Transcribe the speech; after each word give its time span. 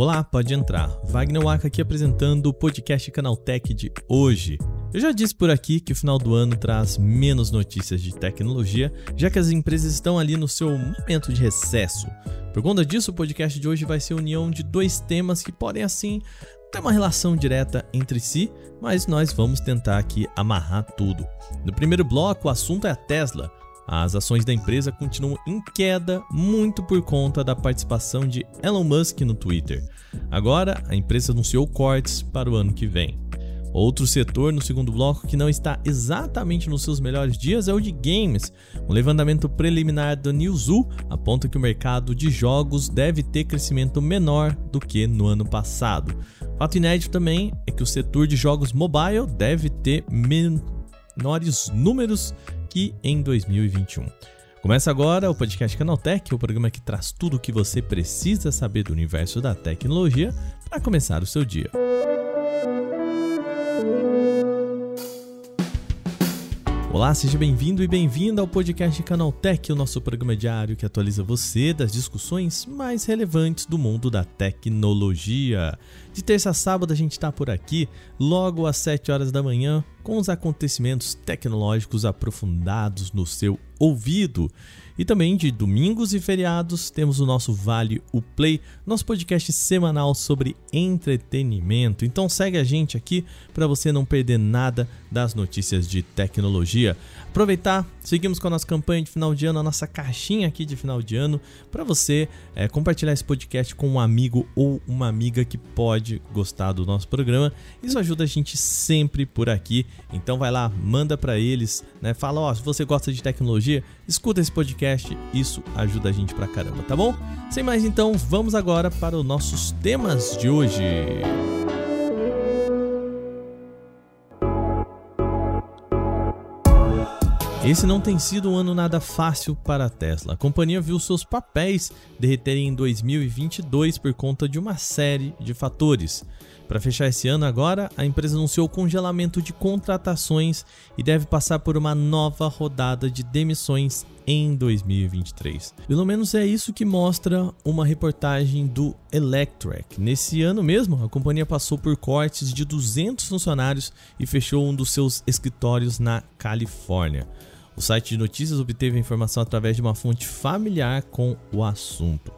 Olá, 0.00 0.24
pode 0.24 0.54
entrar. 0.54 0.88
Wagner 1.04 1.42
Waka 1.42 1.68
aqui 1.68 1.82
apresentando 1.82 2.46
o 2.46 2.54
podcast 2.54 3.10
Canaltech 3.10 3.74
de 3.74 3.92
hoje. 4.08 4.56
Eu 4.94 4.98
já 4.98 5.12
disse 5.12 5.34
por 5.34 5.50
aqui 5.50 5.78
que 5.78 5.92
o 5.92 5.94
final 5.94 6.18
do 6.18 6.34
ano 6.34 6.56
traz 6.56 6.96
menos 6.96 7.50
notícias 7.50 8.00
de 8.00 8.14
tecnologia, 8.14 8.90
já 9.14 9.28
que 9.28 9.38
as 9.38 9.50
empresas 9.50 9.92
estão 9.92 10.18
ali 10.18 10.38
no 10.38 10.48
seu 10.48 10.70
momento 10.70 11.30
de 11.32 11.42
recesso. 11.42 12.06
Por 12.54 12.62
conta 12.62 12.82
disso, 12.82 13.10
o 13.10 13.14
podcast 13.14 13.60
de 13.60 13.68
hoje 13.68 13.84
vai 13.84 14.00
ser 14.00 14.14
a 14.14 14.16
união 14.16 14.50
de 14.50 14.62
dois 14.62 15.00
temas 15.00 15.42
que 15.42 15.52
podem 15.52 15.82
assim 15.82 16.22
ter 16.72 16.80
uma 16.80 16.92
relação 16.92 17.36
direta 17.36 17.84
entre 17.92 18.18
si, 18.20 18.50
mas 18.80 19.06
nós 19.06 19.34
vamos 19.34 19.60
tentar 19.60 19.98
aqui 19.98 20.26
amarrar 20.34 20.84
tudo. 20.96 21.26
No 21.62 21.74
primeiro 21.74 22.04
bloco, 22.04 22.48
o 22.48 22.50
assunto 22.50 22.86
é 22.86 22.90
a 22.90 22.96
Tesla. 22.96 23.52
As 23.92 24.14
ações 24.14 24.44
da 24.44 24.52
empresa 24.52 24.92
continuam 24.92 25.36
em 25.44 25.60
queda 25.74 26.22
muito 26.30 26.80
por 26.80 27.02
conta 27.02 27.42
da 27.42 27.56
participação 27.56 28.24
de 28.24 28.46
Elon 28.62 28.84
Musk 28.84 29.22
no 29.22 29.34
Twitter. 29.34 29.84
Agora, 30.30 30.80
a 30.86 30.94
empresa 30.94 31.32
anunciou 31.32 31.66
cortes 31.66 32.22
para 32.22 32.48
o 32.48 32.54
ano 32.54 32.72
que 32.72 32.86
vem. 32.86 33.18
Outro 33.72 34.06
setor 34.06 34.52
no 34.52 34.62
segundo 34.62 34.92
bloco 34.92 35.26
que 35.26 35.36
não 35.36 35.48
está 35.48 35.76
exatamente 35.84 36.70
nos 36.70 36.82
seus 36.82 37.00
melhores 37.00 37.36
dias 37.36 37.66
é 37.66 37.74
o 37.74 37.80
de 37.80 37.90
games. 37.90 38.52
Um 38.88 38.92
levantamento 38.92 39.48
preliminar 39.48 40.16
da 40.16 40.32
Newzoo 40.32 40.88
aponta 41.08 41.48
que 41.48 41.56
o 41.56 41.60
mercado 41.60 42.14
de 42.14 42.30
jogos 42.30 42.88
deve 42.88 43.24
ter 43.24 43.42
crescimento 43.42 44.00
menor 44.00 44.54
do 44.70 44.78
que 44.78 45.08
no 45.08 45.26
ano 45.26 45.44
passado. 45.44 46.16
Fato 46.56 46.76
inédito 46.76 47.10
também 47.10 47.52
é 47.66 47.72
que 47.72 47.82
o 47.82 47.86
setor 47.86 48.28
de 48.28 48.36
jogos 48.36 48.72
mobile 48.72 49.26
deve 49.36 49.68
ter 49.68 50.04
menores 50.08 51.72
números 51.74 52.32
aqui 52.70 52.94
em 53.02 53.20
2021. 53.20 54.06
Começa 54.62 54.92
agora 54.92 55.28
o 55.28 55.34
podcast 55.34 55.76
Canaltech, 55.76 56.32
o 56.32 56.38
programa 56.38 56.70
que 56.70 56.80
traz 56.80 57.10
tudo 57.10 57.36
o 57.36 57.40
que 57.40 57.50
você 57.50 57.82
precisa 57.82 58.52
saber 58.52 58.84
do 58.84 58.92
universo 58.92 59.40
da 59.40 59.56
tecnologia 59.56 60.32
para 60.68 60.80
começar 60.80 61.20
o 61.20 61.26
seu 61.26 61.44
dia. 61.44 61.68
Olá, 66.92 67.14
seja 67.14 67.38
bem-vindo 67.38 67.84
e 67.84 67.86
bem-vinda 67.86 68.42
ao 68.42 68.48
podcast 68.48 69.00
Canaltech, 69.04 69.70
o 69.70 69.76
nosso 69.76 70.00
programa 70.00 70.34
diário 70.34 70.74
que 70.74 70.84
atualiza 70.84 71.22
você 71.22 71.72
das 71.72 71.92
discussões 71.92 72.66
mais 72.66 73.04
relevantes 73.04 73.64
do 73.64 73.78
mundo 73.78 74.10
da 74.10 74.24
tecnologia. 74.24 75.78
De 76.12 76.20
terça 76.20 76.50
a 76.50 76.52
sábado 76.52 76.92
a 76.92 76.96
gente 76.96 77.12
está 77.12 77.30
por 77.30 77.48
aqui, 77.48 77.88
logo 78.18 78.66
às 78.66 78.76
7 78.78 79.12
horas 79.12 79.30
da 79.30 79.40
manhã, 79.40 79.84
com 80.02 80.16
os 80.16 80.28
acontecimentos 80.28 81.14
tecnológicos 81.14 82.04
aprofundados 82.04 83.12
no 83.12 83.24
seu 83.24 83.56
ouvido. 83.78 84.50
E 85.00 85.04
também 85.06 85.34
de 85.34 85.50
domingos 85.50 86.12
e 86.12 86.20
feriados 86.20 86.90
temos 86.90 87.20
o 87.20 87.24
nosso 87.24 87.54
Vale 87.54 88.02
o 88.12 88.20
Play, 88.20 88.60
nosso 88.86 89.06
podcast 89.06 89.50
semanal 89.50 90.14
sobre 90.14 90.54
entretenimento. 90.70 92.04
Então 92.04 92.28
segue 92.28 92.58
a 92.58 92.64
gente 92.64 92.98
aqui 92.98 93.24
para 93.54 93.66
você 93.66 93.92
não 93.92 94.04
perder 94.04 94.38
nada 94.38 94.86
das 95.10 95.34
notícias 95.34 95.88
de 95.88 96.02
tecnologia. 96.02 96.94
Aproveitar, 97.30 97.86
seguimos 98.02 98.38
com 98.38 98.48
a 98.48 98.50
nossa 98.50 98.66
campanha 98.66 99.02
de 99.02 99.10
final 99.10 99.34
de 99.34 99.46
ano, 99.46 99.60
a 99.60 99.62
nossa 99.62 99.86
caixinha 99.86 100.48
aqui 100.48 100.66
de 100.66 100.76
final 100.76 101.00
de 101.00 101.16
ano, 101.16 101.40
para 101.70 101.82
você 101.82 102.28
é, 102.54 102.68
compartilhar 102.68 103.12
esse 103.12 103.24
podcast 103.24 103.74
com 103.74 103.88
um 103.88 103.98
amigo 103.98 104.46
ou 104.54 104.82
uma 104.86 105.08
amiga 105.08 105.46
que 105.46 105.56
pode 105.56 106.20
gostar 106.30 106.72
do 106.72 106.84
nosso 106.84 107.08
programa. 107.08 107.52
Isso 107.82 107.98
ajuda 107.98 108.24
a 108.24 108.26
gente 108.26 108.56
sempre 108.56 109.24
por 109.24 109.48
aqui. 109.48 109.86
Então 110.12 110.38
vai 110.38 110.50
lá, 110.50 110.68
manda 110.68 111.16
para 111.16 111.38
eles, 111.38 111.82
né? 112.02 112.12
Fala, 112.12 112.40
ó, 112.40 112.54
se 112.54 112.62
você 112.62 112.84
gosta 112.84 113.10
de 113.12 113.22
tecnologia, 113.22 113.82
escuta 114.06 114.40
esse 114.40 114.52
podcast, 114.52 114.89
isso 115.32 115.62
ajuda 115.74 116.08
a 116.08 116.12
gente 116.12 116.34
pra 116.34 116.46
caramba, 116.46 116.82
tá 116.82 116.96
bom? 116.96 117.14
Sem 117.50 117.62
mais 117.62 117.84
então, 117.84 118.14
vamos 118.14 118.54
agora 118.54 118.90
para 118.90 119.16
os 119.16 119.24
nossos 119.24 119.72
temas 119.72 120.36
de 120.36 120.48
hoje. 120.48 120.82
Esse 127.62 127.86
não 127.86 128.00
tem 128.00 128.18
sido 128.18 128.50
um 128.50 128.56
ano 128.56 128.74
nada 128.74 129.00
fácil 129.00 129.54
para 129.54 129.84
a 129.84 129.90
Tesla. 129.90 130.32
A 130.32 130.36
companhia 130.36 130.80
viu 130.80 130.98
seus 130.98 131.22
papéis 131.22 131.92
derreterem 132.18 132.68
em 132.68 132.74
2022 132.74 133.98
por 133.98 134.14
conta 134.14 134.48
de 134.48 134.58
uma 134.58 134.78
série 134.78 135.34
de 135.38 135.52
fatores. 135.52 136.24
Para 136.66 136.80
fechar 136.80 137.08
esse 137.08 137.28
ano 137.28 137.44
agora, 137.44 137.90
a 137.96 138.04
empresa 138.04 138.36
anunciou 138.36 138.68
congelamento 138.68 139.42
de 139.42 139.52
contratações 139.52 140.64
e 140.96 141.02
deve 141.02 141.26
passar 141.26 141.58
por 141.58 141.76
uma 141.76 141.94
nova 141.94 142.48
rodada 142.48 143.10
de 143.10 143.22
demissões 143.22 144.06
em 144.30 144.54
2023. 144.54 145.74
Pelo 145.88 146.06
menos 146.06 146.34
é 146.36 146.46
isso 146.46 146.72
que 146.72 146.84
mostra 146.84 147.52
uma 147.64 147.84
reportagem 147.84 148.64
do 148.64 148.94
Electrek. 149.10 150.00
Nesse 150.00 150.40
ano 150.42 150.62
mesmo, 150.62 151.04
a 151.04 151.08
companhia 151.08 151.44
passou 151.44 151.76
por 151.76 151.96
cortes 151.96 152.52
de 152.52 152.64
200 152.64 153.26
funcionários 153.26 153.92
e 154.20 154.26
fechou 154.26 154.64
um 154.64 154.74
dos 154.74 154.92
seus 154.92 155.24
escritórios 155.26 155.98
na 155.98 156.22
Califórnia. 156.38 157.26
O 157.76 157.80
site 157.80 158.10
de 158.10 158.18
notícias 158.18 158.60
obteve 158.60 158.96
a 158.96 159.00
informação 159.00 159.42
através 159.42 159.74
de 159.74 159.82
uma 159.82 159.96
fonte 159.96 160.26
familiar 160.26 161.02
com 161.02 161.36
o 161.52 161.64
assunto. 161.64 162.32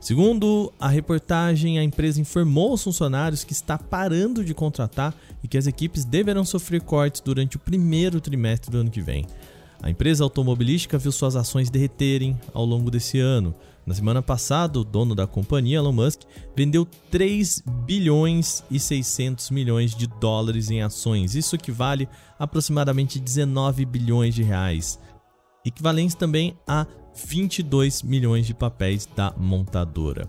Segundo 0.00 0.72
a 0.80 0.88
reportagem, 0.88 1.78
a 1.78 1.84
empresa 1.84 2.20
informou 2.20 2.72
aos 2.72 2.82
funcionários 2.82 3.44
que 3.44 3.52
está 3.52 3.78
parando 3.78 4.44
de 4.44 4.52
contratar 4.52 5.14
e 5.42 5.48
que 5.48 5.56
as 5.56 5.66
equipes 5.66 6.04
deverão 6.04 6.44
sofrer 6.44 6.82
cortes 6.82 7.20
durante 7.20 7.56
o 7.56 7.60
primeiro 7.60 8.20
trimestre 8.20 8.70
do 8.70 8.78
ano 8.78 8.90
que 8.90 9.00
vem. 9.00 9.24
A 9.82 9.90
empresa 9.90 10.22
automobilística 10.22 10.96
viu 10.96 11.10
suas 11.10 11.34
ações 11.34 11.68
derreterem 11.68 12.40
ao 12.54 12.64
longo 12.64 12.88
desse 12.88 13.18
ano. 13.18 13.52
Na 13.84 13.92
semana 13.92 14.22
passada, 14.22 14.78
o 14.78 14.84
dono 14.84 15.12
da 15.12 15.26
companhia, 15.26 15.78
Elon 15.78 15.90
Musk, 15.90 16.20
vendeu 16.54 16.86
3 17.10 17.64
bilhões 17.84 18.62
e 18.70 18.78
600 18.78 19.50
milhões 19.50 19.92
de 19.92 20.06
dólares 20.06 20.70
em 20.70 20.82
ações. 20.82 21.34
Isso 21.34 21.56
equivale 21.56 22.08
a 22.38 22.44
aproximadamente 22.44 23.18
19 23.18 23.84
bilhões 23.84 24.36
de 24.36 24.44
reais, 24.44 25.00
equivalente 25.64 26.16
também 26.16 26.56
a 26.64 26.86
22 27.26 28.02
milhões 28.02 28.46
de 28.46 28.54
papéis 28.54 29.08
da 29.16 29.34
montadora. 29.36 30.28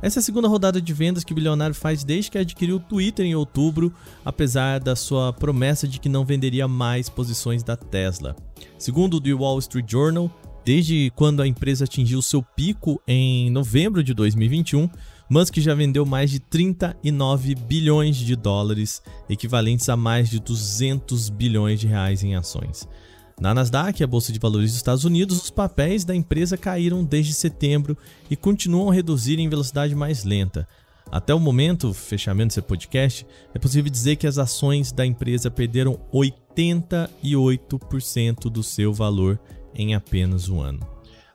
Essa 0.00 0.18
é 0.18 0.20
a 0.20 0.22
segunda 0.22 0.48
rodada 0.48 0.80
de 0.80 0.92
vendas 0.94 1.22
que 1.22 1.32
o 1.32 1.34
bilionário 1.34 1.74
faz 1.74 2.02
desde 2.02 2.30
que 2.30 2.38
adquiriu 2.38 2.76
o 2.76 2.80
Twitter 2.80 3.26
em 3.26 3.34
outubro, 3.34 3.92
apesar 4.24 4.80
da 4.80 4.96
sua 4.96 5.34
promessa 5.34 5.86
de 5.86 6.00
que 6.00 6.08
não 6.08 6.24
venderia 6.24 6.66
mais 6.66 7.10
posições 7.10 7.62
da 7.62 7.76
Tesla. 7.76 8.34
Segundo 8.78 9.14
o 9.14 9.20
The 9.20 9.32
Wall 9.32 9.58
Street 9.58 9.90
Journal, 9.90 10.30
desde 10.64 11.12
quando 11.14 11.42
a 11.42 11.46
empresa 11.46 11.84
atingiu 11.84 12.20
seu 12.20 12.42
pico 12.42 13.00
em 13.06 13.50
novembro 13.50 14.02
de 14.02 14.12
2021, 14.12 14.88
Musk 15.28 15.58
já 15.58 15.74
vendeu 15.74 16.06
mais 16.06 16.30
de 16.30 16.38
39 16.38 17.54
bilhões 17.54 18.16
de 18.16 18.36
dólares, 18.36 19.02
equivalentes 19.28 19.88
a 19.88 19.96
mais 19.96 20.28
de 20.28 20.40
200 20.40 21.28
bilhões 21.30 21.80
de 21.80 21.86
reais 21.86 22.22
em 22.22 22.34
ações. 22.34 22.88
Na 23.40 23.52
Nasdaq, 23.52 24.02
a 24.02 24.06
bolsa 24.06 24.32
de 24.32 24.38
valores 24.38 24.70
dos 24.70 24.76
Estados 24.76 25.04
Unidos, 25.04 25.42
os 25.42 25.50
papéis 25.50 26.04
da 26.04 26.14
empresa 26.14 26.56
caíram 26.56 27.04
desde 27.04 27.34
setembro 27.34 27.96
e 28.30 28.36
continuam 28.36 28.90
a 28.90 28.94
reduzir 28.94 29.38
em 29.38 29.48
velocidade 29.48 29.94
mais 29.94 30.24
lenta. 30.24 30.66
Até 31.10 31.34
o 31.34 31.40
momento, 31.40 31.92
fechamento 31.94 32.48
desse 32.48 32.62
podcast, 32.62 33.26
é 33.54 33.58
possível 33.58 33.90
dizer 33.90 34.16
que 34.16 34.26
as 34.26 34.36
ações 34.38 34.92
da 34.92 35.06
empresa 35.06 35.50
perderam 35.50 35.98
88% 36.12 38.50
do 38.50 38.62
seu 38.62 38.92
valor 38.92 39.40
em 39.74 39.94
apenas 39.94 40.48
um 40.48 40.60
ano. 40.60 40.86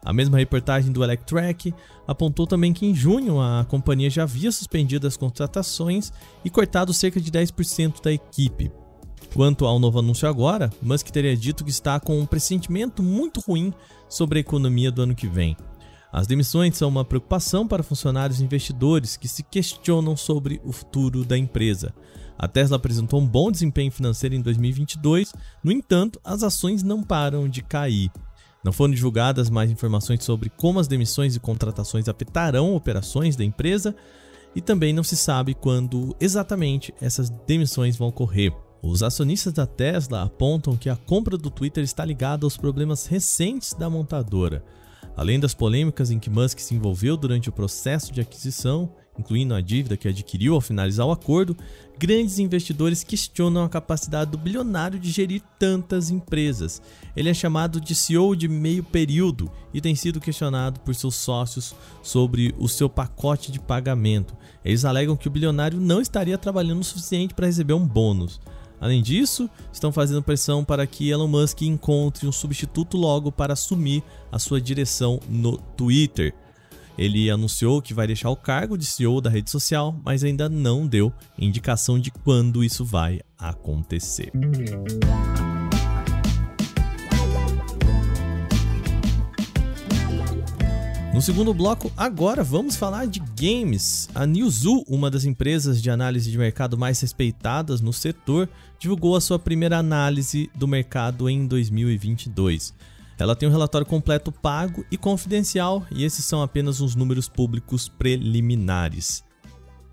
A 0.04 0.12
mesma 0.12 0.40
reportagem 0.40 0.92
do 0.92 1.04
Electrek 1.04 1.72
apontou 2.08 2.48
também 2.48 2.74
que 2.74 2.84
em 2.86 2.96
junho 2.96 3.40
a 3.40 3.64
companhia 3.66 4.10
já 4.10 4.24
havia 4.24 4.52
suspendido 4.52 5.08
as 5.08 5.16
contratações 5.16 6.12
e 6.44 6.50
cortado 6.50 6.94
cerca 6.94 7.22
de 7.22 7.32
10% 7.32 8.02
da 8.02 8.12
equipe. 8.12 8.72
Quanto 9.34 9.66
ao 9.66 9.80
novo 9.80 10.00
anúncio 10.00 10.28
agora, 10.28 10.70
Musk 10.82 11.10
teria 11.10 11.38
dito 11.38 11.64
que 11.64 11.70
está 11.70 12.00
com 12.00 12.20
um 12.20 12.26
pressentimento 12.26 13.04
muito 13.04 13.40
ruim 13.40 13.72
sobre 14.10 14.40
a 14.40 14.42
economia 14.42 14.92
do 14.92 15.04
ano 15.04 15.16
que 15.16 15.28
vem. 15.28 15.56
As 16.12 16.28
demissões 16.28 16.78
são 16.78 16.90
uma 16.90 17.06
preocupação 17.06 17.66
para 17.66 17.84
funcionários 17.84 18.42
e 18.42 18.44
investidores 18.44 19.16
que 19.16 19.28
se 19.28 19.44
questionam 19.44 20.18
sobre 20.18 20.60
o 20.66 20.72
futuro 20.72 21.24
da 21.24 21.38
empresa. 21.38 21.94
A 22.38 22.48
Tesla 22.48 22.76
apresentou 22.76 23.22
um 23.22 23.28
bom 23.28 23.52
desempenho 23.52 23.92
financeiro 23.92 24.36
em 24.36 24.42
2022, 24.42 25.34
no 25.64 25.72
entanto, 25.72 26.20
as 26.24 26.44
ações 26.44 26.84
não 26.84 27.02
param 27.02 27.48
de 27.48 27.62
cair. 27.62 28.12
Não 28.64 28.74
foram 28.74 28.94
divulgadas 28.94 29.50
mais 29.50 29.72
informações 29.72 30.24
sobre 30.24 30.50
como 30.50 30.80
as 30.80 30.88
demissões 30.88 31.36
e 31.36 31.40
contratações 31.40 32.10
afetarão 32.10 32.76
operações 32.76 33.36
da 33.36 33.44
empresa 33.44 33.96
e 34.56 34.62
também 34.62 34.94
não 34.94 35.04
se 35.04 35.16
sabe 35.16 35.54
quando 35.54 36.16
exatamente 36.20 36.94
essas 37.00 37.30
demissões 37.48 37.96
vão 37.96 38.10
ocorrer. 38.10 38.54
Os 38.84 39.02
acionistas 39.02 39.54
da 39.54 39.66
Tesla 39.66 40.24
apontam 40.24 40.76
que 40.76 40.90
a 40.90 40.96
compra 40.96 41.38
do 41.38 41.50
Twitter 41.50 41.84
está 41.84 42.04
ligada 42.04 42.46
aos 42.46 42.58
problemas 42.58 43.06
recentes 43.06 43.74
da 43.74 43.90
montadora. 43.90 44.64
Além 45.16 45.40
das 45.40 45.54
polêmicas 45.54 46.10
em 46.10 46.20
que 46.20 46.30
Musk 46.30 46.60
se 46.60 46.74
envolveu 46.74 47.18
durante 47.18 47.50
o 47.50 47.52
processo 47.52 48.12
de 48.12 48.22
aquisição, 48.22 48.94
incluindo 49.18 49.54
a 49.54 49.62
dívida 49.62 49.98
que 49.98 50.08
adquiriu 50.08 50.56
ao 50.56 50.62
finalizar 50.62 51.06
o 51.06 51.12
acordo, 51.12 51.56
grandes 52.00 52.40
investidores 52.40 53.04
questionam 53.04 53.64
a 53.64 53.70
capacidade 53.70 54.32
do 54.32 54.38
bilionário 54.38 54.98
de 54.98 55.12
gerir 55.12 55.42
tantas 55.60 56.10
empresas. 56.10 56.82
Ele 57.16 57.30
é 57.30 57.34
chamado 57.34 57.80
de 57.80 57.94
CEO 57.94 58.36
de 58.36 58.48
meio 58.48 58.84
período 58.84 59.52
e 59.74 59.82
tem 59.82 59.96
sido 59.96 60.20
questionado 60.20 60.80
por 60.80 60.96
seus 60.96 61.16
sócios 61.16 61.76
sobre 62.02 62.56
o 62.58 62.68
seu 62.68 62.90
pacote 62.90 63.52
de 63.52 63.60
pagamento. 63.60 64.36
Eles 64.64 64.86
alegam 64.86 65.16
que 65.16 65.28
o 65.28 65.32
bilionário 65.32 65.80
não 65.80 66.02
estaria 66.02 66.38
trabalhando 66.38 66.82
o 66.82 66.86
suficiente 66.86 67.34
para 67.34 67.48
receber 67.48 67.74
um 67.74 67.86
bônus. 67.86 68.40
Além 68.82 69.04
disso, 69.04 69.48
estão 69.72 69.92
fazendo 69.92 70.24
pressão 70.24 70.66
para 70.66 70.88
que 70.88 71.08
Elon 71.08 71.28
Musk 71.28 71.62
encontre 71.62 72.28
um 72.28 72.32
substituto 72.32 72.98
logo 72.98 73.32
para 73.32 73.54
assumir 73.54 74.04
a 74.32 74.40
sua 74.40 74.60
direção 74.60 75.20
no 75.30 75.56
Twitter. 75.58 76.34
Ele 76.98 77.30
anunciou 77.30 77.82
que 77.82 77.94
vai 77.94 78.08
deixar 78.08 78.32
o 78.32 78.36
cargo 78.36 78.76
de 78.76 78.86
CEO 78.86 79.22
da 79.22 79.30
rede 79.30 79.52
social, 79.52 79.96
mas 80.04 80.24
ainda 80.24 80.50
não 80.50 80.88
deu 80.88 81.14
indicação 81.38 82.00
de 82.00 82.10
quando 82.10 82.64
isso 82.64 82.84
vai 82.84 83.22
acontecer. 83.38 84.32
No 91.14 91.22
segundo 91.22 91.54
bloco, 91.54 91.92
agora 91.98 92.42
vamos 92.42 92.78
falar 92.78 93.06
de 93.06 93.22
games. 93.38 94.08
A 94.16 94.26
Newzoo, 94.26 94.86
uma 94.88 95.12
das 95.12 95.26
empresas 95.26 95.82
de 95.82 95.90
análise 95.90 96.32
de 96.32 96.38
mercado 96.38 96.78
mais 96.78 97.02
respeitadas 97.02 97.82
no 97.82 97.92
setor, 97.92 98.48
divulgou 98.80 99.18
a 99.18 99.22
sua 99.22 99.38
primeira 99.38 99.78
análise 99.78 100.50
do 100.56 100.66
mercado 100.70 101.30
em 101.30 101.46
2022. 101.46 102.74
Ela 103.20 103.36
tem 103.36 103.48
um 103.48 103.52
relatório 103.52 103.86
completo 103.86 104.32
pago 104.32 104.86
e 104.90 104.98
confidencial, 104.98 105.86
e 105.92 106.06
esses 106.06 106.24
são 106.24 106.42
apenas 106.42 106.80
os 106.80 106.96
números 106.96 107.28
públicos 107.28 107.90
preliminares. 107.90 109.22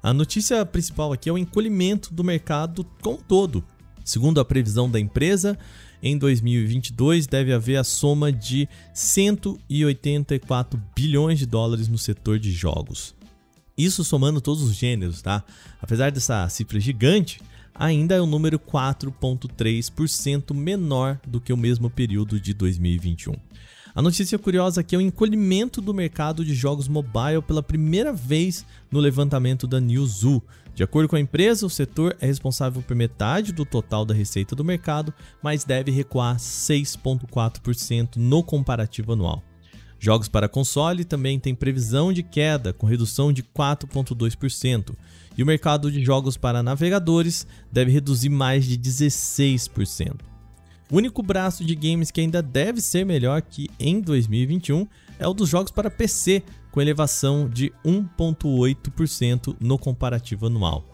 A 0.01 0.15
notícia 0.15 0.65
principal 0.65 1.13
aqui 1.13 1.29
é 1.29 1.33
o 1.33 1.37
encolhimento 1.37 2.15
do 2.15 2.23
mercado 2.23 2.87
como 3.03 3.19
todo. 3.19 3.65
Segundo 4.09 4.41
a 4.41 4.45
previsão 4.45 4.91
da 4.91 4.99
empresa, 4.99 5.59
em 6.03 6.17
2022 6.17 7.27
deve 7.27 7.53
haver 7.53 7.77
a 7.77 7.85
soma 7.85 8.33
de 8.33 8.67
184 8.95 10.83
bilhões 10.97 11.39
de 11.39 11.45
dólares 11.45 11.89
no 11.89 11.99
setor 11.99 12.39
de 12.39 12.51
jogos. 12.51 13.15
Isso 13.77 14.03
somando 14.03 14.41
todos 14.41 14.63
os 14.63 14.75
gêneros, 14.75 15.21
tá? 15.21 15.45
Apesar 15.79 16.11
dessa 16.11 16.49
cifra 16.49 16.81
gigante, 16.81 17.39
ainda 17.75 18.15
é 18.15 18.23
um 18.23 18.27
número 18.27 18.59
4,3% 18.59 20.55
menor 20.55 21.21
do 21.27 21.39
que 21.39 21.53
o 21.53 21.57
mesmo 21.57 21.91
período 21.91 22.41
de 22.41 22.55
2021. 22.55 23.35
A 23.99 24.01
notícia 24.01 24.39
curiosa 24.39 24.81
aqui 24.81 24.95
é 24.95 24.99
o 24.99 25.03
encolhimento 25.03 25.81
do 25.81 25.93
mercado 25.93 26.45
de 26.45 26.55
jogos 26.55 26.87
mobile 26.87 27.43
pela 27.45 27.65
primeira 27.65 28.13
vez 28.13 28.65
no 28.93 29.01
levantamento 29.01 29.67
da 29.67 29.81
Newzoo. 29.81 30.41
De 30.73 30.85
acordo 30.85 31.09
com 31.09 31.17
a 31.17 31.21
empresa, 31.21 31.67
o 31.67 31.69
setor 31.69 32.17
é 32.21 32.27
responsável 32.27 32.81
por 32.81 32.95
metade 32.95 33.53
do 33.53 33.65
total 33.65 34.05
da 34.05 34.15
receita 34.15 34.55
do 34.55 34.65
mercado, 34.65 35.13
mas 35.43 35.65
deve 35.65 35.91
recuar 35.91 36.37
6,4% 36.37 38.15
no 38.15 38.41
comparativo 38.41 39.15
anual. 39.15 39.43
Jogos 39.99 40.29
para 40.29 40.49
console 40.49 41.05
também 41.05 41.41
tem 41.41 41.53
previsão 41.53 42.13
de 42.13 42.23
queda, 42.23 42.73
com 42.73 42.87
redução 42.87 43.33
de 43.33 43.43
4,2%, 43.43 44.95
e 45.37 45.43
o 45.43 45.47
mercado 45.47 45.91
de 45.91 46.05
jogos 46.05 46.37
para 46.37 46.63
navegadores 46.63 47.49
deve 47.73 47.91
reduzir 47.91 48.29
mais 48.29 48.65
de 48.65 48.79
16%. 48.79 50.38
O 50.91 50.97
único 50.97 51.23
braço 51.23 51.65
de 51.65 51.75
games 51.75 52.11
que 52.11 52.21
ainda 52.21 52.43
deve 52.43 52.81
ser 52.81 53.05
melhor 53.05 53.43
que 53.43 53.69
em 53.79 54.01
2021 54.01 54.87
é 55.19 55.29
o 55.29 55.35
dos 55.35 55.49
jogos 55.49 55.71
para 55.71 55.91
PC, 55.91 56.43
com 56.71 56.81
elevação 56.81 57.49
de 57.49 57.73
1,8% 57.85 59.57
no 59.61 59.79
comparativo 59.79 60.47
anual. 60.47 60.85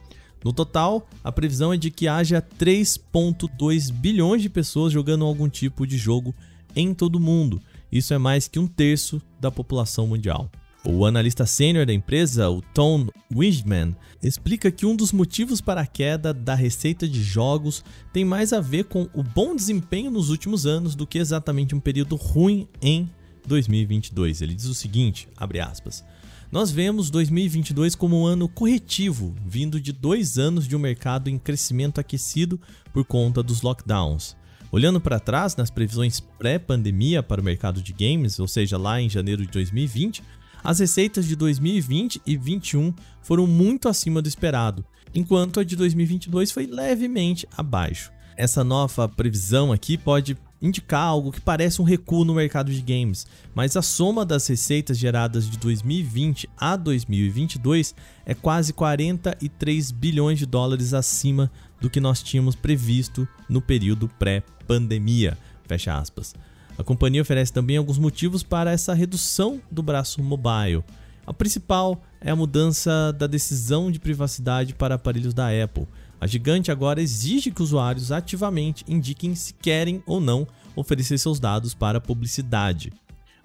No 0.45 0.53
total, 0.53 1.09
a 1.23 1.31
previsão 1.31 1.73
é 1.73 1.77
de 1.77 1.91
que 1.91 2.09
haja 2.09 2.43
3,2 2.43 3.93
bilhões 3.93 4.43
de 4.43 4.51
pessoas 4.51 4.93
jogando 4.93 5.25
algum 5.25 5.49
tipo 5.49 5.87
de 5.87 5.97
jogo 5.97 6.35
em 6.75 6.93
todo 6.93 7.17
o 7.17 7.21
mundo, 7.21 7.63
isso 7.95 8.13
é 8.13 8.19
mais 8.19 8.49
que 8.49 8.59
um 8.59 8.67
terço 8.67 9.23
da 9.41 9.53
população 9.53 10.09
mundial. 10.09 10.51
O 10.87 11.07
analista 11.07 11.47
sênior 11.47 11.87
da 11.87 11.95
empresa, 11.95 12.51
o 12.51 12.61
Tom 12.61 13.07
Wigman, 13.35 13.97
explica 14.23 14.71
que 14.71 14.85
um 14.85 14.95
dos 14.95 15.13
motivos 15.13 15.63
para 15.63 15.81
a 15.81 15.87
queda 15.87 16.35
da 16.35 16.55
receita 16.55 17.09
de 17.09 17.23
jogos 17.23 17.83
tem 18.13 18.23
mais 18.23 18.53
a 18.53 18.61
ver 18.61 18.85
com 18.85 19.09
o 19.15 19.23
bom 19.23 19.57
desempenho 19.57 20.11
nos 20.11 20.29
últimos 20.29 20.67
anos 20.67 20.95
do 20.95 21.07
que 21.07 21.19
exatamente 21.19 21.75
um 21.75 21.81
período 21.81 22.17
ruim 22.17 22.69
em 22.83 23.09
2022. 23.47 24.43
Ele 24.43 24.55
diz 24.55 24.67
o 24.67 24.75
seguinte, 24.75 25.27
abre 25.35 25.59
aspas, 25.59 26.05
nós 26.53 26.71
vemos 26.71 27.09
2022 27.09 27.95
como 27.95 28.21
um 28.21 28.27
ano 28.27 28.47
corretivo, 28.47 29.35
vindo 29.45 29.81
de 29.81 29.91
dois 29.91 30.37
anos 30.37 30.69
de 30.69 30.77
um 30.77 30.79
mercado 30.79 31.31
em 31.31 31.39
crescimento 31.39 31.99
aquecido 31.99 32.61
por 32.93 33.07
conta 33.07 33.43
dos 33.43 33.63
lockdowns. 33.63 34.37
Olhando 34.71 35.01
para 35.01 35.19
trás 35.19 35.57
nas 35.57 35.71
previsões 35.71 36.21
pré-pandemia 36.21 37.23
para 37.23 37.41
o 37.41 37.45
mercado 37.45 37.81
de 37.81 37.93
games, 37.93 38.39
ou 38.39 38.47
seja, 38.47 38.77
lá 38.77 39.01
em 39.01 39.09
janeiro 39.09 39.47
de 39.47 39.51
2020, 39.51 40.23
as 40.65 40.79
receitas 40.79 41.27
de 41.27 41.37
2020 41.37 42.23
e 42.27 42.37
2021 42.37 42.95
foram 43.21 43.47
muito 43.47 43.89
acima 43.89 44.23
do 44.23 44.29
esperado, 44.29 44.85
enquanto 45.15 45.61
a 45.61 45.65
de 45.65 45.77
2022 45.77 46.51
foi 46.51 46.67
levemente 46.67 47.47
abaixo. 47.55 48.11
Essa 48.37 48.65
nova 48.65 49.07
previsão 49.07 49.71
aqui 49.71 49.99
pode 49.99 50.37
indicar 50.61 51.03
algo 51.03 51.31
que 51.31 51.41
parece 51.41 51.83
um 51.83 51.85
recuo 51.85 52.25
no 52.25 52.35
mercado 52.35 52.73
de 52.73 52.81
games, 52.81 53.27
mas 53.55 53.77
a 53.77 53.83
soma 53.83 54.25
das 54.25 54.47
receitas 54.47 54.97
geradas 54.97 55.49
de 55.49 55.59
2020 55.59 56.49
a 56.57 56.75
2022 56.75 57.95
é 58.25 58.33
quase 58.33 58.73
43 58.73 59.91
bilhões 59.91 60.39
de 60.39 60.47
dólares 60.47 60.95
acima 60.95 61.53
do 61.79 61.91
que 61.91 62.01
nós 62.01 62.23
tínhamos 62.23 62.55
previsto 62.55 63.29
no 63.49 63.61
período 63.61 64.09
pré-pandemia. 64.19 65.37
Fecha 65.67 65.99
aspas. 65.99 66.35
A 66.77 66.83
companhia 66.83 67.23
oferece 67.23 67.53
também 67.53 67.77
alguns 67.77 67.99
motivos 67.99 68.43
para 68.43 68.73
essa 68.73 68.95
redução 68.95 69.61
do 69.71 69.83
braço 69.83 70.23
mobile. 70.23 70.83
A 71.27 71.33
principal 71.33 72.03
é 72.21 72.31
a 72.31 72.37
mudança 72.37 73.13
da 73.13 73.27
decisão 73.27 73.91
de 73.91 73.99
privacidade 73.99 74.75
para 74.75 74.97
aparelhos 74.97 75.33
da 75.33 75.49
Apple. 75.49 75.87
A 76.21 76.27
gigante 76.27 76.71
agora 76.71 77.01
exige 77.01 77.51
que 77.51 77.63
usuários 77.63 78.11
ativamente 78.11 78.85
indiquem 78.89 79.35
se 79.35 79.55
querem 79.55 80.03
ou 80.07 80.21
não 80.21 80.47
oferecer 80.75 81.19
seus 81.19 81.39
dados 81.39 81.75
para 81.75 82.01
publicidade. 82.01 82.93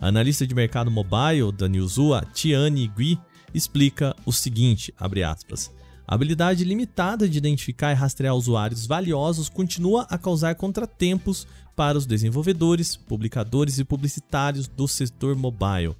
A 0.02 0.08
analista 0.08 0.48
de 0.48 0.56
mercado 0.56 0.90
mobile 0.90 1.52
da 1.52 1.68
Newzoo, 1.68 2.20
Tiane 2.34 2.88
Gui, 2.88 3.20
explica 3.54 4.16
o 4.26 4.32
seguinte, 4.32 4.94
aspas, 4.98 5.72
a 6.10 6.16
habilidade 6.16 6.64
limitada 6.64 7.30
de 7.30 7.38
identificar 7.38 7.92
e 7.92 7.94
rastrear 7.94 8.34
usuários 8.34 8.88
valiosos 8.88 9.48
continua 9.48 10.08
a 10.10 10.18
causar 10.18 10.56
contratempos 10.56 11.46
para 11.76 12.00
os 12.00 12.08
desenvolvedores, 12.08 12.96
publicadores 12.96 13.78
e 13.78 13.84
publicitários 13.84 14.68
do 14.68 14.88
setor 14.88 15.36
mobile. 15.36 15.96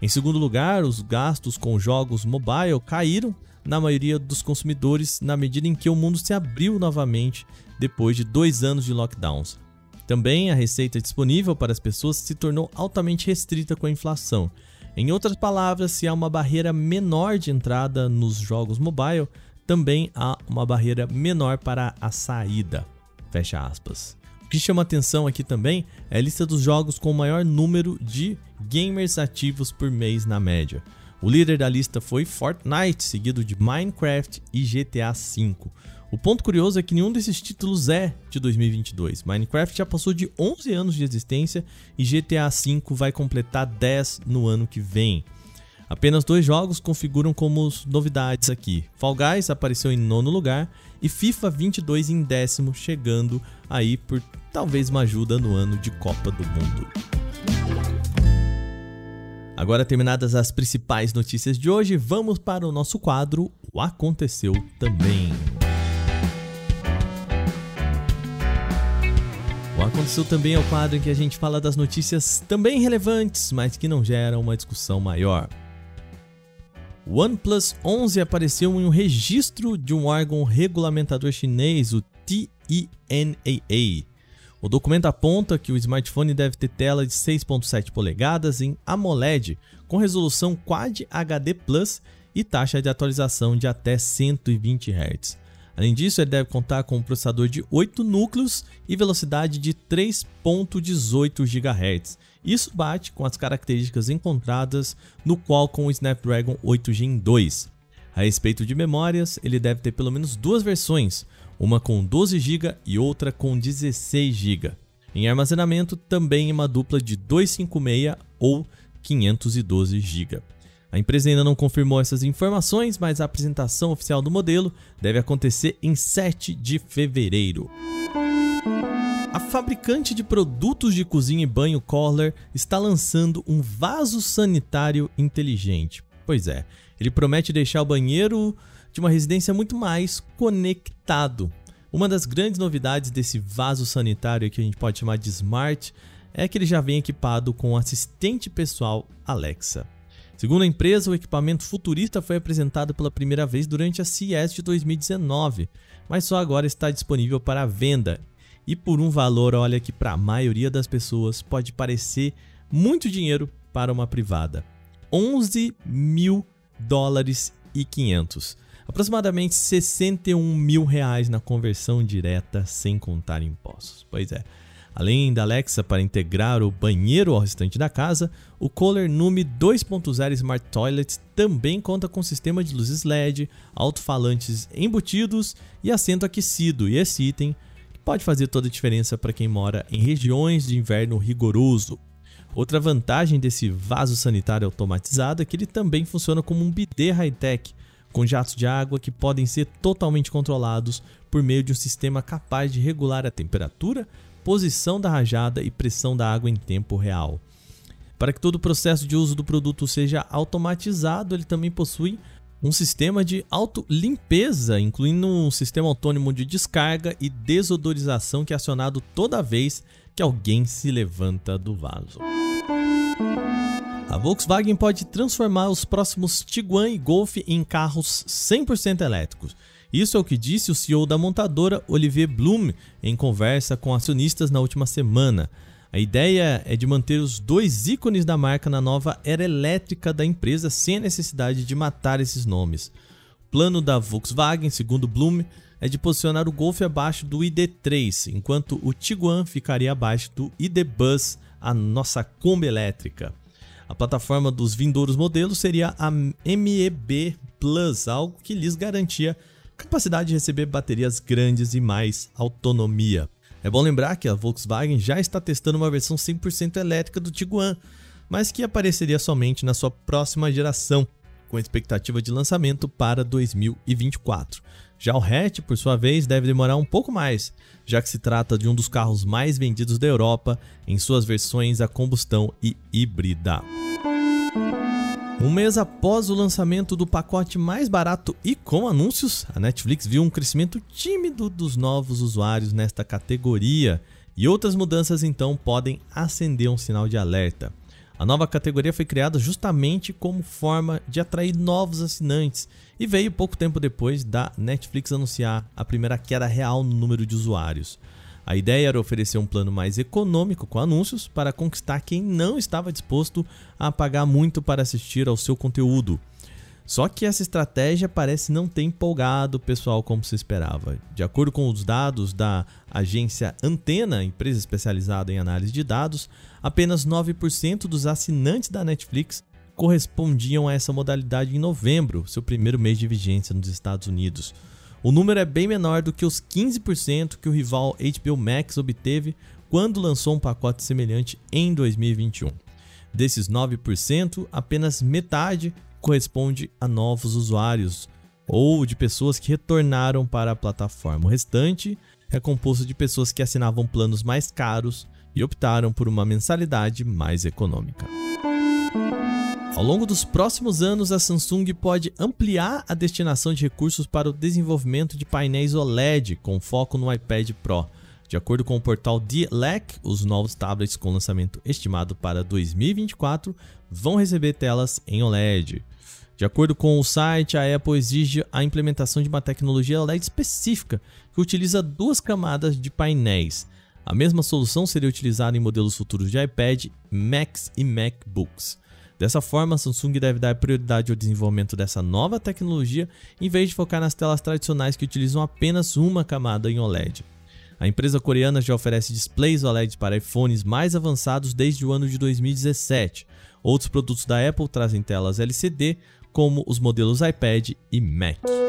Em 0.00 0.08
segundo 0.08 0.38
lugar, 0.38 0.84
os 0.84 1.02
gastos 1.02 1.58
com 1.58 1.78
jogos 1.78 2.24
mobile 2.24 2.80
caíram 2.86 3.34
na 3.62 3.78
maioria 3.78 4.18
dos 4.18 4.40
consumidores 4.40 5.20
na 5.20 5.36
medida 5.36 5.68
em 5.68 5.74
que 5.74 5.90
o 5.90 5.94
mundo 5.94 6.16
se 6.16 6.32
abriu 6.32 6.78
novamente 6.78 7.46
depois 7.78 8.16
de 8.16 8.24
dois 8.24 8.64
anos 8.64 8.86
de 8.86 8.94
lockdowns. 8.94 9.60
Também 10.06 10.50
a 10.50 10.54
receita 10.54 10.98
disponível 10.98 11.54
para 11.54 11.72
as 11.72 11.78
pessoas 11.78 12.16
se 12.16 12.34
tornou 12.34 12.70
altamente 12.74 13.26
restrita 13.26 13.76
com 13.76 13.84
a 13.84 13.90
inflação. 13.90 14.50
Em 14.96 15.10
outras 15.10 15.34
palavras, 15.34 15.92
se 15.92 16.06
há 16.06 16.12
uma 16.12 16.28
barreira 16.28 16.72
menor 16.72 17.38
de 17.38 17.50
entrada 17.50 18.08
nos 18.08 18.36
jogos 18.36 18.78
mobile, 18.78 19.26
também 19.66 20.10
há 20.14 20.36
uma 20.46 20.66
barreira 20.66 21.06
menor 21.06 21.56
para 21.56 21.94
a 22.00 22.10
saída. 22.10 22.86
Fecha 23.30 23.58
aspas. 23.58 24.16
O 24.42 24.48
que 24.48 24.58
chama 24.58 24.82
atenção 24.82 25.26
aqui 25.26 25.42
também 25.42 25.86
é 26.10 26.18
a 26.18 26.20
lista 26.20 26.44
dos 26.44 26.60
jogos 26.60 26.98
com 26.98 27.10
o 27.10 27.14
maior 27.14 27.42
número 27.42 27.98
de 28.02 28.36
gamers 28.60 29.16
ativos 29.16 29.72
por 29.72 29.90
mês 29.90 30.26
na 30.26 30.38
média. 30.38 30.82
O 31.22 31.30
líder 31.30 31.56
da 31.56 31.68
lista 31.70 31.98
foi 31.98 32.26
Fortnite, 32.26 33.02
seguido 33.02 33.42
de 33.42 33.56
Minecraft 33.58 34.42
e 34.52 34.62
GTA 34.62 35.12
V. 35.12 35.56
O 36.12 36.18
ponto 36.18 36.44
curioso 36.44 36.78
é 36.78 36.82
que 36.82 36.94
nenhum 36.94 37.10
desses 37.10 37.40
títulos 37.40 37.88
é 37.88 38.14
de 38.28 38.38
2022. 38.38 39.22
Minecraft 39.22 39.78
já 39.78 39.86
passou 39.86 40.12
de 40.12 40.30
11 40.38 40.70
anos 40.74 40.94
de 40.94 41.04
existência 41.04 41.64
e 41.96 42.04
GTA 42.04 42.50
V 42.50 42.82
vai 42.90 43.10
completar 43.10 43.64
10 43.64 44.20
no 44.26 44.46
ano 44.46 44.66
que 44.66 44.78
vem. 44.78 45.24
Apenas 45.88 46.22
dois 46.22 46.44
jogos 46.44 46.78
configuram 46.78 47.32
como 47.32 47.66
novidades 47.86 48.50
aqui. 48.50 48.84
Fall 48.94 49.14
Guys 49.14 49.48
apareceu 49.48 49.90
em 49.90 49.96
nono 49.96 50.28
lugar 50.28 50.70
e 51.00 51.08
FIFA 51.08 51.48
22 51.48 52.10
em 52.10 52.22
décimo, 52.22 52.74
chegando 52.74 53.40
aí 53.68 53.96
por 53.96 54.20
talvez 54.52 54.90
uma 54.90 55.00
ajuda 55.00 55.38
no 55.38 55.54
ano 55.54 55.78
de 55.78 55.90
Copa 55.92 56.30
do 56.30 56.44
Mundo. 56.44 56.86
Agora 59.56 59.82
terminadas 59.82 60.34
as 60.34 60.50
principais 60.50 61.14
notícias 61.14 61.58
de 61.58 61.70
hoje, 61.70 61.96
vamos 61.96 62.38
para 62.38 62.68
o 62.68 62.72
nosso 62.72 62.98
quadro 62.98 63.50
O 63.72 63.80
Aconteceu 63.80 64.52
Também. 64.78 65.32
Aconteceu 69.92 70.24
Também 70.24 70.54
é 70.54 70.58
o 70.58 70.64
quadro 70.70 70.96
em 70.96 71.00
que 71.00 71.10
a 71.10 71.14
gente 71.14 71.36
fala 71.36 71.60
das 71.60 71.76
notícias 71.76 72.42
também 72.48 72.80
relevantes, 72.80 73.52
mas 73.52 73.76
que 73.76 73.86
não 73.86 74.02
geram 74.02 74.40
uma 74.40 74.56
discussão 74.56 74.98
maior. 74.98 75.50
O 77.06 77.20
OnePlus 77.20 77.76
11 77.84 78.18
apareceu 78.18 78.80
em 78.80 78.86
um 78.86 78.88
registro 78.88 79.76
de 79.76 79.92
um 79.92 80.06
órgão 80.06 80.44
regulamentador 80.44 81.30
chinês, 81.30 81.92
o 81.92 82.02
TENAA. 82.24 84.06
O 84.62 84.68
documento 84.68 85.04
aponta 85.04 85.58
que 85.58 85.72
o 85.72 85.76
smartphone 85.76 86.32
deve 86.32 86.56
ter 86.56 86.68
tela 86.68 87.06
de 87.06 87.12
6.7 87.12 87.90
polegadas 87.90 88.62
em 88.62 88.78
AMOLED, 88.86 89.58
com 89.86 89.98
resolução 89.98 90.56
Quad 90.56 91.02
HD 91.10 91.52
Plus 91.52 92.00
e 92.34 92.42
taxa 92.42 92.80
de 92.80 92.88
atualização 92.88 93.54
de 93.56 93.66
até 93.66 93.98
120 93.98 94.90
Hz. 94.90 95.41
Além 95.76 95.94
disso, 95.94 96.20
ele 96.20 96.30
deve 96.30 96.48
contar 96.48 96.82
com 96.82 96.96
um 96.96 97.02
processador 97.02 97.48
de 97.48 97.64
8 97.70 98.04
núcleos 98.04 98.64
e 98.88 98.94
velocidade 98.94 99.58
de 99.58 99.72
3.18 99.72 101.44
GHz. 101.44 102.18
Isso 102.44 102.70
bate 102.74 103.12
com 103.12 103.24
as 103.24 103.36
características 103.36 104.10
encontradas 104.10 104.96
no 105.24 105.36
Qualcomm 105.36 105.90
Snapdragon 105.90 106.56
8 106.62 106.92
Gen 106.92 107.18
2. 107.18 107.70
A 108.14 108.22
respeito 108.22 108.66
de 108.66 108.74
memórias, 108.74 109.38
ele 109.42 109.58
deve 109.58 109.80
ter 109.80 109.92
pelo 109.92 110.10
menos 110.10 110.36
duas 110.36 110.62
versões, 110.62 111.24
uma 111.58 111.80
com 111.80 112.04
12 112.04 112.38
GB 112.38 112.74
e 112.84 112.98
outra 112.98 113.32
com 113.32 113.58
16 113.58 114.34
GB. 114.34 114.72
Em 115.14 115.28
armazenamento, 115.28 115.96
também 115.96 116.50
uma 116.50 116.68
dupla 116.68 117.00
de 117.00 117.16
256 117.16 118.16
ou 118.38 118.66
512 119.02 120.00
GB. 120.00 120.42
A 120.92 120.98
empresa 120.98 121.30
ainda 121.30 121.42
não 121.42 121.54
confirmou 121.54 122.02
essas 122.02 122.22
informações, 122.22 122.98
mas 122.98 123.18
a 123.18 123.24
apresentação 123.24 123.92
oficial 123.92 124.20
do 124.20 124.30
modelo 124.30 124.70
deve 125.00 125.18
acontecer 125.18 125.78
em 125.82 125.94
7 125.94 126.54
de 126.54 126.78
fevereiro. 126.78 127.70
A 129.32 129.40
fabricante 129.40 130.14
de 130.14 130.22
produtos 130.22 130.94
de 130.94 131.02
cozinha 131.02 131.44
e 131.44 131.46
banho 131.46 131.80
Kohler 131.80 132.34
está 132.54 132.76
lançando 132.76 133.42
um 133.46 133.62
vaso 133.62 134.20
sanitário 134.20 135.10
inteligente. 135.16 136.04
Pois 136.26 136.46
é, 136.46 136.66
ele 137.00 137.10
promete 137.10 137.54
deixar 137.54 137.80
o 137.80 137.86
banheiro 137.86 138.54
de 138.92 139.00
uma 139.00 139.08
residência 139.08 139.54
muito 139.54 139.74
mais 139.74 140.20
conectado. 140.36 141.50
Uma 141.90 142.06
das 142.06 142.26
grandes 142.26 142.58
novidades 142.58 143.10
desse 143.10 143.38
vaso 143.38 143.86
sanitário 143.86 144.50
que 144.50 144.60
a 144.60 144.64
gente 144.64 144.76
pode 144.76 144.98
chamar 144.98 145.16
de 145.16 145.30
smart 145.30 145.94
é 146.34 146.46
que 146.46 146.58
ele 146.58 146.66
já 146.66 146.82
vem 146.82 146.98
equipado 146.98 147.54
com 147.54 147.72
o 147.72 147.76
assistente 147.78 148.50
pessoal 148.50 149.08
Alexa. 149.24 149.86
Segundo 150.42 150.62
a 150.62 150.66
empresa, 150.66 151.08
o 151.08 151.14
equipamento 151.14 151.62
futurista 151.62 152.20
foi 152.20 152.34
apresentado 152.34 152.92
pela 152.92 153.12
primeira 153.12 153.46
vez 153.46 153.64
durante 153.64 154.02
a 154.02 154.04
CES 154.04 154.52
de 154.52 154.60
2019, 154.60 155.68
mas 156.08 156.24
só 156.24 156.36
agora 156.36 156.66
está 156.66 156.90
disponível 156.90 157.38
para 157.38 157.64
venda. 157.64 158.20
E 158.66 158.74
por 158.74 159.00
um 159.00 159.08
valor, 159.08 159.54
olha 159.54 159.78
que 159.78 159.92
para 159.92 160.10
a 160.10 160.16
maioria 160.16 160.68
das 160.68 160.88
pessoas 160.88 161.42
pode 161.42 161.72
parecer 161.72 162.34
muito 162.68 163.08
dinheiro 163.08 163.48
para 163.72 163.92
uma 163.92 164.04
privada. 164.04 164.64
11 165.12 165.76
mil 165.86 166.44
dólares 166.76 167.52
e 167.72 167.84
500. 167.84 168.58
Aproximadamente 168.88 169.54
61 169.54 170.56
mil 170.56 170.84
reais 170.84 171.28
na 171.28 171.38
conversão 171.38 172.02
direta 172.02 172.66
sem 172.66 172.98
contar 172.98 173.44
impostos. 173.44 174.04
Pois 174.10 174.32
é. 174.32 174.42
Além 174.94 175.32
da 175.32 175.42
Alexa 175.42 175.82
para 175.82 176.02
integrar 176.02 176.62
o 176.62 176.70
banheiro 176.70 177.32
ao 177.32 177.40
restante 177.40 177.78
da 177.78 177.88
casa, 177.88 178.30
o 178.60 178.68
Kohler 178.68 179.10
Nume 179.10 179.42
2.0 179.42 180.32
Smart 180.32 180.64
Toilet 180.70 181.18
também 181.34 181.80
conta 181.80 182.08
com 182.08 182.22
sistema 182.22 182.62
de 182.62 182.74
luzes 182.74 183.02
LED, 183.02 183.48
alto-falantes 183.74 184.68
embutidos 184.74 185.56
e 185.82 185.90
assento 185.90 186.26
aquecido, 186.26 186.88
e 186.88 186.98
esse 186.98 187.22
item 187.22 187.56
pode 188.04 188.22
fazer 188.22 188.48
toda 188.48 188.68
a 188.68 188.70
diferença 188.70 189.16
para 189.16 189.32
quem 189.32 189.48
mora 189.48 189.86
em 189.90 190.00
regiões 190.00 190.66
de 190.66 190.76
inverno 190.76 191.16
rigoroso. 191.16 191.98
Outra 192.54 192.78
vantagem 192.78 193.40
desse 193.40 193.70
vaso 193.70 194.14
sanitário 194.14 194.66
automatizado 194.66 195.40
é 195.40 195.44
que 195.44 195.56
ele 195.56 195.64
também 195.64 196.04
funciona 196.04 196.42
como 196.42 196.62
um 196.62 196.70
bidê 196.70 197.10
high-tech, 197.10 197.74
com 198.12 198.26
jatos 198.26 198.54
de 198.54 198.66
água 198.66 199.00
que 199.00 199.10
podem 199.10 199.46
ser 199.46 199.64
totalmente 199.80 200.30
controlados 200.30 201.02
por 201.30 201.42
meio 201.42 201.62
de 201.62 201.72
um 201.72 201.74
sistema 201.74 202.20
capaz 202.20 202.70
de 202.70 202.78
regular 202.78 203.24
a 203.24 203.30
temperatura, 203.30 204.06
posição 204.44 205.00
da 205.00 205.10
rajada 205.10 205.62
e 205.62 205.70
pressão 205.70 206.16
da 206.16 206.32
água 206.32 206.50
em 206.50 206.56
tempo 206.56 206.96
real. 206.96 207.40
Para 208.18 208.32
que 208.32 208.40
todo 208.40 208.56
o 208.56 208.60
processo 208.60 209.06
de 209.06 209.16
uso 209.16 209.34
do 209.34 209.42
produto 209.42 209.86
seja 209.86 210.24
automatizado, 210.30 211.34
ele 211.34 211.44
também 211.44 211.70
possui 211.70 212.18
um 212.62 212.70
sistema 212.70 213.24
de 213.24 213.44
auto-limpeza, 213.50 214.78
incluindo 214.78 215.26
um 215.26 215.50
sistema 215.50 215.88
autônomo 215.88 216.32
de 216.32 216.44
descarga 216.44 217.16
e 217.20 217.28
desodorização 217.28 218.44
que 218.44 218.52
é 218.52 218.56
acionado 218.56 219.02
toda 219.14 219.42
vez 219.42 219.82
que 220.14 220.22
alguém 220.22 220.64
se 220.64 220.90
levanta 220.90 221.58
do 221.58 221.74
vaso. 221.74 222.20
A 224.08 224.18
Volkswagen 224.18 224.76
pode 224.76 225.06
transformar 225.06 225.70
os 225.70 225.84
próximos 225.84 226.44
Tiguan 226.44 226.90
e 226.90 226.98
Golf 226.98 227.38
em 227.46 227.64
carros 227.64 228.24
100% 228.28 229.00
elétricos. 229.00 229.56
Isso 229.92 230.16
é 230.16 230.20
o 230.20 230.24
que 230.24 230.38
disse 230.38 230.70
o 230.70 230.74
CEO 230.74 231.04
da 231.04 231.18
montadora 231.18 231.84
Olivier 231.86 232.26
Blum 232.26 232.72
em 233.02 233.14
conversa 233.14 233.76
com 233.76 233.94
acionistas 233.94 234.50
na 234.50 234.58
última 234.58 234.86
semana. 234.86 235.50
A 235.92 235.98
ideia 235.98 236.62
é 236.64 236.74
de 236.74 236.86
manter 236.86 237.20
os 237.20 237.38
dois 237.38 237.86
ícones 237.86 238.24
da 238.24 238.38
marca 238.38 238.70
na 238.70 238.80
nova 238.80 239.20
era 239.22 239.44
elétrica 239.44 240.10
da 240.10 240.24
empresa 240.24 240.70
sem 240.70 240.96
a 240.96 241.00
necessidade 241.00 241.66
de 241.66 241.74
matar 241.74 242.20
esses 242.20 242.46
nomes. 242.46 242.90
O 243.46 243.50
plano 243.50 243.82
da 243.82 243.98
Volkswagen, 243.98 244.70
segundo 244.70 245.06
Blum, 245.06 245.44
é 245.78 245.88
de 245.88 245.98
posicionar 245.98 246.48
o 246.48 246.52
Golf 246.52 246.80
abaixo 246.80 247.26
do 247.26 247.40
ID3, 247.40 248.32
enquanto 248.34 248.80
o 248.82 248.94
Tiguan 248.94 249.44
ficaria 249.44 249.92
abaixo 249.92 250.30
do 250.34 250.50
ID 250.58 250.84
Buzz, 250.84 251.38
a 251.60 251.74
nossa 251.74 252.24
Kombi 252.24 252.66
elétrica. 252.66 253.34
A 253.86 253.94
plataforma 253.94 254.50
dos 254.50 254.74
vindouros 254.74 255.16
modelos 255.16 255.58
seria 255.58 255.94
a 255.98 256.10
MEB 256.10 257.36
Plus, 257.60 258.08
algo 258.08 258.36
que 258.42 258.54
lhes 258.54 258.74
garantia 258.74 259.36
capacidade 259.82 260.28
de 260.28 260.34
receber 260.34 260.66
baterias 260.66 261.18
grandes 261.18 261.74
e 261.74 261.80
mais 261.80 262.30
autonomia. 262.34 263.28
É 263.62 263.70
bom 263.70 263.82
lembrar 263.82 264.16
que 264.16 264.28
a 264.28 264.34
Volkswagen 264.34 264.98
já 264.98 265.20
está 265.20 265.40
testando 265.40 265.78
uma 265.78 265.90
versão 265.90 266.16
100% 266.16 266.76
elétrica 266.76 267.20
do 267.20 267.30
Tiguan, 267.30 267.76
mas 268.28 268.50
que 268.50 268.62
apareceria 268.62 269.18
somente 269.18 269.64
na 269.64 269.74
sua 269.74 269.90
próxima 269.90 270.50
geração, 270.50 271.06
com 271.48 271.58
expectativa 271.58 272.22
de 272.22 272.30
lançamento 272.30 272.88
para 272.88 273.22
2024. 273.22 274.62
Já 274.98 275.14
o 275.14 275.22
hatch, 275.22 275.60
por 275.60 275.76
sua 275.76 275.96
vez, 275.96 276.26
deve 276.26 276.46
demorar 276.46 276.76
um 276.76 276.84
pouco 276.84 277.12
mais, 277.12 277.52
já 277.84 278.00
que 278.00 278.08
se 278.08 278.18
trata 278.18 278.56
de 278.56 278.68
um 278.68 278.74
dos 278.74 278.88
carros 278.88 279.24
mais 279.24 279.58
vendidos 279.58 279.98
da 279.98 280.06
Europa 280.06 280.58
em 280.86 280.98
suas 280.98 281.24
versões 281.24 281.80
a 281.80 281.88
combustão 281.88 282.52
e 282.62 282.76
híbrida. 282.92 283.62
Um 285.42 285.50
mês 285.50 285.76
após 285.76 286.30
o 286.30 286.36
lançamento 286.36 286.94
do 286.94 287.04
pacote 287.04 287.58
mais 287.58 287.88
barato 287.88 288.36
e 288.44 288.54
com 288.54 288.86
anúncios, 288.86 289.44
a 289.52 289.58
Netflix 289.58 290.06
viu 290.06 290.22
um 290.22 290.30
crescimento 290.30 290.80
tímido 290.88 291.50
dos 291.50 291.76
novos 291.76 292.20
usuários 292.20 292.72
nesta 292.72 293.02
categoria 293.02 294.00
e 294.36 294.46
outras 294.46 294.76
mudanças 294.76 295.24
então 295.24 295.56
podem 295.56 296.00
acender 296.14 296.70
um 296.70 296.78
sinal 296.78 297.08
de 297.08 297.18
alerta. 297.18 297.72
A 298.16 298.24
nova 298.24 298.46
categoria 298.46 298.92
foi 298.92 299.04
criada 299.04 299.36
justamente 299.36 300.12
como 300.12 300.44
forma 300.44 301.02
de 301.08 301.18
atrair 301.18 301.56
novos 301.56 302.00
assinantes 302.00 302.68
e 302.96 303.04
veio 303.04 303.32
pouco 303.32 303.56
tempo 303.56 303.80
depois 303.80 304.22
da 304.22 304.52
Netflix 304.56 305.10
anunciar 305.10 305.68
a 305.74 305.84
primeira 305.84 306.16
queda 306.16 306.46
real 306.46 306.84
no 306.84 306.94
número 306.94 307.26
de 307.26 307.34
usuários. 307.34 307.98
A 308.44 308.56
ideia 308.56 308.88
era 308.88 309.00
oferecer 309.00 309.38
um 309.38 309.46
plano 309.46 309.70
mais 309.70 309.98
econômico 309.98 310.66
com 310.66 310.78
anúncios 310.78 311.28
para 311.28 311.52
conquistar 311.52 312.00
quem 312.00 312.22
não 312.22 312.58
estava 312.58 312.92
disposto 312.92 313.46
a 313.78 313.92
pagar 313.92 314.26
muito 314.26 314.60
para 314.60 314.82
assistir 314.82 315.28
ao 315.28 315.36
seu 315.36 315.56
conteúdo. 315.56 316.18
Só 316.84 317.08
que 317.08 317.24
essa 317.24 317.42
estratégia 317.42 318.08
parece 318.08 318.50
não 318.50 318.66
ter 318.66 318.82
empolgado 318.82 319.56
o 319.56 319.60
pessoal 319.60 320.02
como 320.02 320.24
se 320.24 320.34
esperava. 320.34 320.98
De 321.14 321.22
acordo 321.22 321.52
com 321.52 321.68
os 321.68 321.84
dados 321.84 322.32
da 322.32 322.66
agência 322.90 323.54
Antena, 323.62 324.24
empresa 324.24 324.58
especializada 324.58 325.32
em 325.32 325.38
análise 325.38 325.72
de 325.72 325.84
dados, 325.84 326.28
apenas 326.62 327.06
9% 327.06 327.86
dos 327.86 328.06
assinantes 328.06 328.68
da 328.68 328.84
Netflix 328.84 329.44
correspondiam 329.74 330.68
a 330.68 330.74
essa 330.74 330.92
modalidade 330.92 331.54
em 331.54 331.58
novembro, 331.58 332.26
seu 332.26 332.42
primeiro 332.42 332.78
mês 332.78 332.98
de 332.98 333.06
vigência 333.06 333.54
nos 333.54 333.68
Estados 333.68 334.06
Unidos. 334.08 334.52
O 335.02 335.10
número 335.10 335.40
é 335.40 335.44
bem 335.44 335.66
menor 335.66 336.00
do 336.00 336.12
que 336.12 336.24
os 336.24 336.40
15% 336.40 337.36
que 337.38 337.48
o 337.48 337.52
rival 337.52 337.96
HBO 337.98 338.36
Max 338.36 338.78
obteve 338.78 339.34
quando 339.68 340.00
lançou 340.00 340.36
um 340.36 340.38
pacote 340.38 340.84
semelhante 340.84 341.36
em 341.50 341.74
2021. 341.74 342.50
Desses 343.12 343.48
9%, 343.48 344.46
apenas 344.52 345.02
metade 345.02 345.74
corresponde 346.00 346.70
a 346.80 346.86
novos 346.86 347.34
usuários 347.34 348.08
ou 348.46 348.86
de 348.86 348.94
pessoas 348.94 349.40
que 349.40 349.48
retornaram 349.48 350.24
para 350.24 350.52
a 350.52 350.56
plataforma. 350.56 351.26
O 351.26 351.28
restante 351.28 351.98
é 352.30 352.38
composto 352.38 352.86
de 352.86 352.94
pessoas 352.94 353.32
que 353.32 353.42
assinavam 353.42 353.86
planos 353.86 354.22
mais 354.22 354.52
caros 354.52 355.08
e 355.34 355.42
optaram 355.42 355.92
por 355.92 356.06
uma 356.06 356.24
mensalidade 356.24 357.04
mais 357.04 357.44
econômica. 357.44 358.06
Ao 359.74 359.82
longo 359.82 360.04
dos 360.04 360.22
próximos 360.22 360.82
anos, 360.82 361.10
a 361.10 361.18
Samsung 361.18 361.64
pode 361.72 362.12
ampliar 362.18 362.84
a 362.86 362.92
destinação 362.92 363.54
de 363.54 363.62
recursos 363.62 364.06
para 364.06 364.28
o 364.28 364.32
desenvolvimento 364.32 365.16
de 365.16 365.24
painéis 365.24 365.74
OLED 365.74 366.36
com 366.36 366.60
foco 366.60 366.98
no 366.98 367.10
iPad 367.10 367.50
Pro. 367.62 367.86
De 368.28 368.36
acordo 368.36 368.64
com 368.64 368.76
o 368.76 368.80
portal 368.80 369.18
D-Lec, 369.18 369.94
os 370.02 370.26
novos 370.26 370.54
tablets 370.54 370.94
com 370.94 371.10
lançamento 371.10 371.60
estimado 371.64 372.14
para 372.14 372.44
2024 372.44 373.56
vão 373.90 374.16
receber 374.16 374.52
telas 374.52 375.00
em 375.06 375.22
OLED. 375.22 375.82
De 376.36 376.44
acordo 376.44 376.74
com 376.74 376.98
o 376.98 377.04
site, 377.04 377.56
a 377.56 377.74
Apple 377.74 377.96
exige 377.96 378.44
a 378.52 378.62
implementação 378.62 379.22
de 379.22 379.28
uma 379.28 379.40
tecnologia 379.40 380.02
LED 380.02 380.22
específica 380.22 381.00
que 381.34 381.40
utiliza 381.40 381.82
duas 381.82 382.20
camadas 382.20 382.78
de 382.78 382.90
painéis. 382.90 383.66
A 384.04 384.14
mesma 384.14 384.42
solução 384.42 384.86
seria 384.86 385.08
utilizada 385.08 385.56
em 385.56 385.60
modelos 385.60 385.96
futuros 385.96 386.30
de 386.30 386.42
iPad, 386.42 386.86
Macs 387.10 387.72
e 387.76 387.84
MacBooks. 387.84 388.81
Dessa 389.22 389.40
forma, 389.40 389.76
a 389.76 389.78
Samsung 389.78 390.14
deve 390.14 390.40
dar 390.40 390.56
prioridade 390.56 391.12
ao 391.12 391.16
desenvolvimento 391.16 391.76
dessa 391.76 392.02
nova 392.02 392.40
tecnologia 392.40 393.08
em 393.40 393.48
vez 393.48 393.68
de 393.68 393.74
focar 393.76 394.00
nas 394.00 394.14
telas 394.14 394.40
tradicionais 394.40 394.96
que 394.96 395.04
utilizam 395.04 395.40
apenas 395.40 395.96
uma 395.96 396.24
camada 396.24 396.68
em 396.68 396.80
OLED. 396.80 397.24
A 397.78 397.86
empresa 397.86 398.18
coreana 398.18 398.60
já 398.60 398.74
oferece 398.74 399.12
displays 399.12 399.62
OLED 399.62 399.96
para 399.96 400.16
iPhones 400.16 400.64
mais 400.64 400.96
avançados 400.96 401.54
desde 401.54 401.86
o 401.86 401.92
ano 401.92 402.08
de 402.08 402.18
2017. 402.18 403.24
Outros 403.62 403.86
produtos 403.86 404.24
da 404.24 404.48
Apple 404.48 404.66
trazem 404.66 405.04
telas 405.04 405.38
LCD, 405.38 405.98
como 406.32 406.64
os 406.66 406.80
modelos 406.80 407.20
iPad 407.20 407.74
e 407.92 408.00
Mac. 408.00 408.61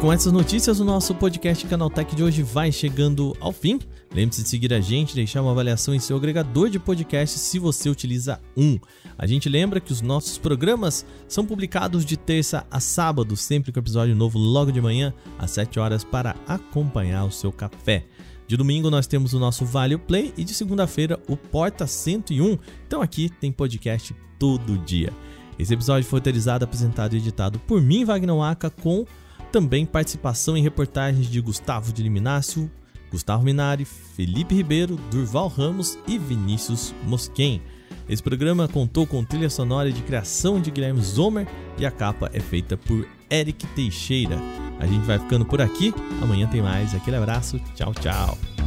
Com 0.00 0.12
essas 0.12 0.32
notícias, 0.32 0.78
o 0.78 0.84
nosso 0.84 1.12
podcast 1.12 1.66
Canaltech 1.66 2.14
de 2.14 2.22
hoje 2.22 2.42
vai 2.42 2.70
chegando 2.70 3.36
ao 3.40 3.52
fim. 3.52 3.80
Lembre-se 4.14 4.44
de 4.44 4.48
seguir 4.48 4.72
a 4.72 4.80
gente, 4.80 5.14
deixar 5.14 5.42
uma 5.42 5.50
avaliação 5.50 5.92
em 5.92 5.98
seu 5.98 6.16
agregador 6.16 6.70
de 6.70 6.78
podcast 6.78 7.36
se 7.38 7.58
você 7.58 7.90
utiliza 7.90 8.40
um. 8.56 8.78
A 9.18 9.26
gente 9.26 9.48
lembra 9.48 9.80
que 9.80 9.90
os 9.90 10.00
nossos 10.00 10.38
programas 10.38 11.04
são 11.26 11.44
publicados 11.44 12.04
de 12.04 12.16
terça 12.16 12.64
a 12.70 12.78
sábado, 12.78 13.36
sempre 13.36 13.72
com 13.72 13.80
episódio 13.80 14.14
novo 14.14 14.38
logo 14.38 14.70
de 14.70 14.80
manhã, 14.80 15.12
às 15.36 15.50
7 15.50 15.80
horas, 15.80 16.04
para 16.04 16.36
acompanhar 16.46 17.24
o 17.24 17.32
seu 17.32 17.50
café. 17.50 18.06
De 18.46 18.56
domingo 18.56 18.90
nós 18.90 19.06
temos 19.06 19.34
o 19.34 19.38
nosso 19.40 19.64
Vale 19.64 19.98
Play 19.98 20.32
e 20.36 20.44
de 20.44 20.54
segunda-feira 20.54 21.18
o 21.28 21.36
Porta 21.36 21.88
101. 21.88 22.56
Então 22.86 23.02
aqui 23.02 23.28
tem 23.40 23.50
podcast 23.50 24.14
todo 24.38 24.78
dia. 24.78 25.12
Esse 25.58 25.74
episódio 25.74 26.08
foi 26.08 26.20
roteirizado, 26.20 26.64
apresentado 26.64 27.14
e 27.14 27.18
editado 27.18 27.58
por 27.58 27.82
mim, 27.82 28.04
Wagner 28.04 28.36
Waka, 28.36 28.70
com 28.70 29.04
também 29.50 29.86
participação 29.86 30.56
em 30.56 30.62
reportagens 30.62 31.26
de 31.28 31.40
Gustavo 31.40 31.92
de 31.92 32.02
Liminácio, 32.02 32.70
Gustavo 33.10 33.42
Minari, 33.42 33.84
Felipe 33.84 34.54
Ribeiro, 34.54 34.96
Durval 35.10 35.48
Ramos 35.48 35.98
e 36.06 36.18
Vinícius 36.18 36.94
Mosquen. 37.04 37.62
Esse 38.08 38.22
programa 38.22 38.68
contou 38.68 39.06
com 39.06 39.24
trilha 39.24 39.50
sonora 39.50 39.92
de 39.92 40.02
criação 40.02 40.60
de 40.60 40.70
Guilherme 40.70 41.02
Zomer 41.02 41.46
e 41.78 41.84
a 41.84 41.90
capa 41.90 42.30
é 42.32 42.40
feita 42.40 42.76
por 42.76 43.06
Eric 43.30 43.66
Teixeira. 43.68 44.38
A 44.80 44.86
gente 44.86 45.04
vai 45.04 45.18
ficando 45.18 45.44
por 45.44 45.60
aqui, 45.60 45.92
amanhã 46.22 46.46
tem 46.46 46.62
mais. 46.62 46.94
Aquele 46.94 47.16
abraço, 47.16 47.58
tchau, 47.74 47.92
tchau. 47.94 48.57